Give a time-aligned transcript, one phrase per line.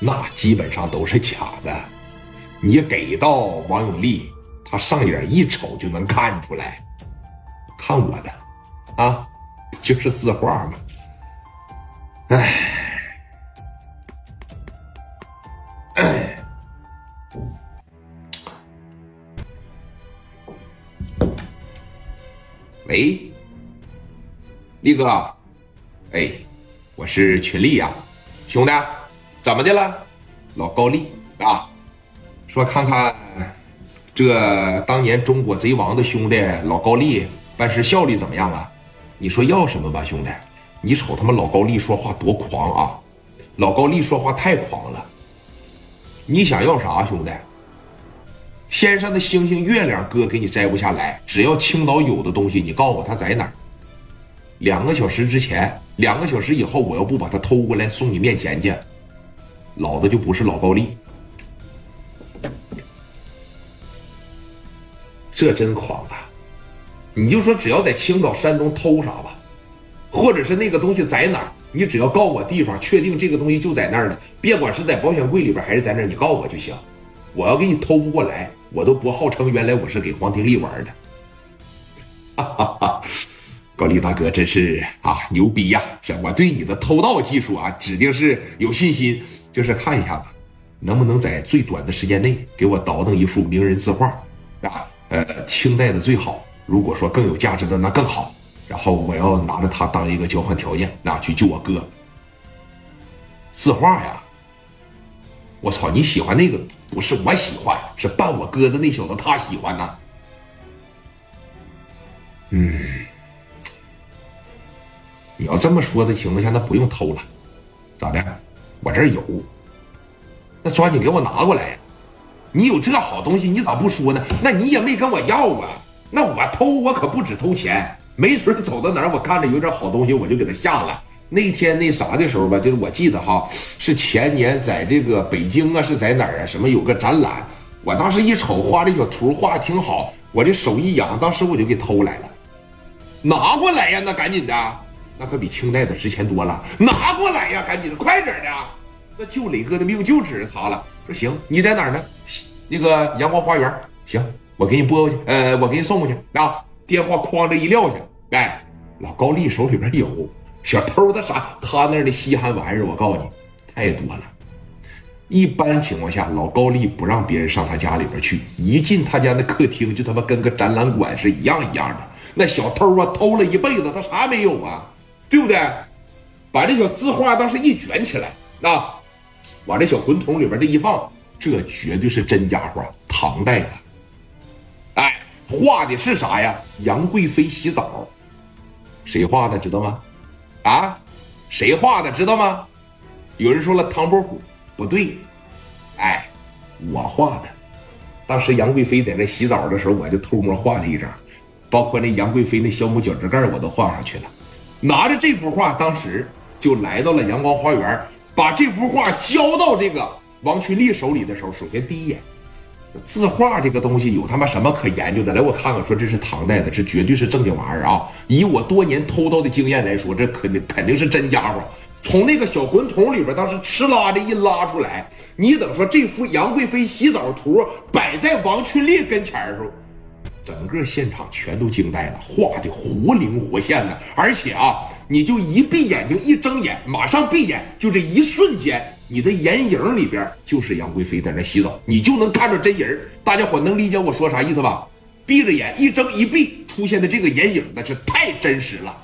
[0.00, 1.84] 那基本上都是假的。
[2.60, 4.30] 你给到王永利，
[4.64, 6.82] 他上眼一瞅就能看出来。
[7.78, 8.32] 看我的，
[8.96, 9.26] 啊，
[9.70, 10.72] 不就是字画吗？
[15.94, 16.42] 哎，
[22.86, 23.30] 喂，
[24.80, 25.34] 力哥，
[26.12, 26.30] 哎，
[26.96, 27.90] 我是群力呀，
[28.48, 28.72] 兄弟，
[29.44, 29.94] 怎么的了？
[30.54, 31.68] 老高丽啊，
[32.46, 33.14] 说看看
[34.14, 38.72] 这当年中国贼王的兄弟老高丽办事效率怎么样啊？
[39.18, 40.30] 你说要什么吧，兄弟？
[40.80, 42.98] 你瞅他妈老高丽说话多狂啊！
[43.56, 45.04] 老高丽说话太狂了。
[46.24, 47.30] 你想要啥，兄弟？
[48.70, 53.52] 天上的星星月亮哥给你摘不下来，只要青岛有的东西，你告诉我他在哪儿。
[54.60, 58.72] 两个小时之前，两个小时以后，我要不把他偷过来送你面前去，
[59.76, 60.96] 老子就不是老高丽。
[65.32, 66.28] 这真狂啊！
[67.12, 69.36] 你就说只要在青岛、山东偷啥吧。
[70.10, 76.72] 或者是那个东西在哪儿，你只要告我地方，确定这个东西就在那儿了，别管是在保险柜里边还是在那儿，你告我就行。
[77.32, 80.92] 我要给你偷不过来，我都不号称原来我是给黄廷利玩的。
[83.74, 85.82] 高丽大哥真是啊牛逼呀！
[86.00, 89.20] 是我对你的偷盗技术啊，指定是有信心。
[89.54, 90.30] 就是看一下子，
[90.80, 94.08] 能不能在最短的时间内给我倒腾一幅名人字画
[94.62, 94.84] 啊？
[95.10, 98.34] 呃，清代的最好，如果说更有价值的那更好。
[98.66, 101.86] 然后我要拿着它当一个交换条件，那去救我哥。
[103.52, 104.20] 字画呀，
[105.60, 105.88] 我操！
[105.88, 106.58] 你喜欢那个？
[106.90, 109.96] 不是我喜欢，是扮我哥的那小子他喜欢呐。
[112.50, 113.06] 嗯，
[115.36, 117.22] 你要这么说的情况下，那不用偷了，
[118.00, 118.40] 咋的？
[118.84, 119.22] 我这儿有，
[120.62, 121.76] 那抓紧给我拿过来呀！
[122.52, 124.22] 你有这好东西，你咋不说呢？
[124.42, 125.70] 那你也没跟我要啊？
[126.10, 127.96] 那我偷，我可不止偷钱。
[128.14, 131.02] 没准走到哪儿，我看着有点好东西，我就给他下了。
[131.30, 136.46] 那天那啥的时候吧，就是我记得哈，是前年在这个北京啊，是在哪儿啊？
[136.46, 137.42] 什么有个展览，
[137.82, 142.28] 我当时一瞅画这小图画的挺好，我这手一痒，当时我就给偷来了，
[143.22, 144.54] 拿过来呀，那赶紧的，
[145.18, 148.13] 那可比清代的值钱多了，拿过来呀，赶紧的，快，
[149.16, 150.82] 那救磊哥的命就指着他了。
[151.06, 152.02] 说行，你在哪儿呢？
[152.68, 153.72] 那个阳光花园，
[154.06, 154.24] 行，
[154.56, 156.56] 我给你拨过去，呃，我给你送过去啊。
[156.86, 157.94] 电话哐这一撂下，
[158.30, 158.64] 哎，
[158.98, 160.28] 老高丽手里边有
[160.62, 161.56] 小偷的啥？
[161.60, 163.28] 他那的稀罕玩意儿，我告诉你，
[163.74, 164.22] 太多了。
[165.28, 171.96] 一般情况下，老高丽不让别人上他家里边去，一进他家那客厅，就他妈跟个展览馆是一样一样的。
[172.34, 174.84] 那小偷啊，偷了一辈子，他啥没有啊？
[175.28, 175.58] 对不对？
[176.52, 178.32] 把这小字画当时一卷起来，
[178.62, 178.94] 啊，
[179.66, 183.66] 往这小滚筒里边这一放，这绝对是真家伙，唐代的。
[184.94, 185.16] 哎
[185.48, 186.54] 画的是啥呀？
[186.80, 188.06] 杨贵妃洗澡，
[189.04, 190.02] 谁画的知道吗？
[190.62, 190.98] 啊，
[191.48, 192.66] 谁画的知道吗？
[193.36, 194.40] 有人说了唐伯虎，
[194.76, 195.18] 不对，
[195.96, 196.26] 哎，
[196.92, 197.48] 我画的。
[198.26, 201.10] 当时杨贵妃在那洗澡的时候，我就偷摸画了一张，
[201.68, 204.24] 包括那杨贵妃那小拇脚趾盖我都画上去了。
[204.80, 208.00] 拿着这幅画，当时就来到了阳光花园，
[208.34, 210.08] 把这幅画交到这个
[210.42, 212.18] 王群力手里的时候，首先第一眼。
[213.04, 215.34] 字画这个东西有他妈什么可研究的？
[215.34, 218.08] 来，我看看，说这是唐代的，这绝对是正经玩意儿啊！
[218.28, 221.60] 以我多年偷盗的经验来说，这肯定肯定是真家伙。
[222.02, 229.66] 从那个小滚筒里边，当时哧啦的一拉出来，你等说这幅杨贵妃洗澡图摆在王群力跟前的时候，
[230.44, 238.84] 整个现场全都惊呆了，画的活灵活现的，而且啊，你就一闭眼睛，一睁眼，马上闭眼，就这一瞬间。
[239.06, 244.84] 你的眼影里边就是杨贵妃在那洗澡，你就能看着真人大家伙能理解我说啥意思吧？
[245.24, 248.98] 闭着眼一睁一闭出现的这个眼影，那是太真实了。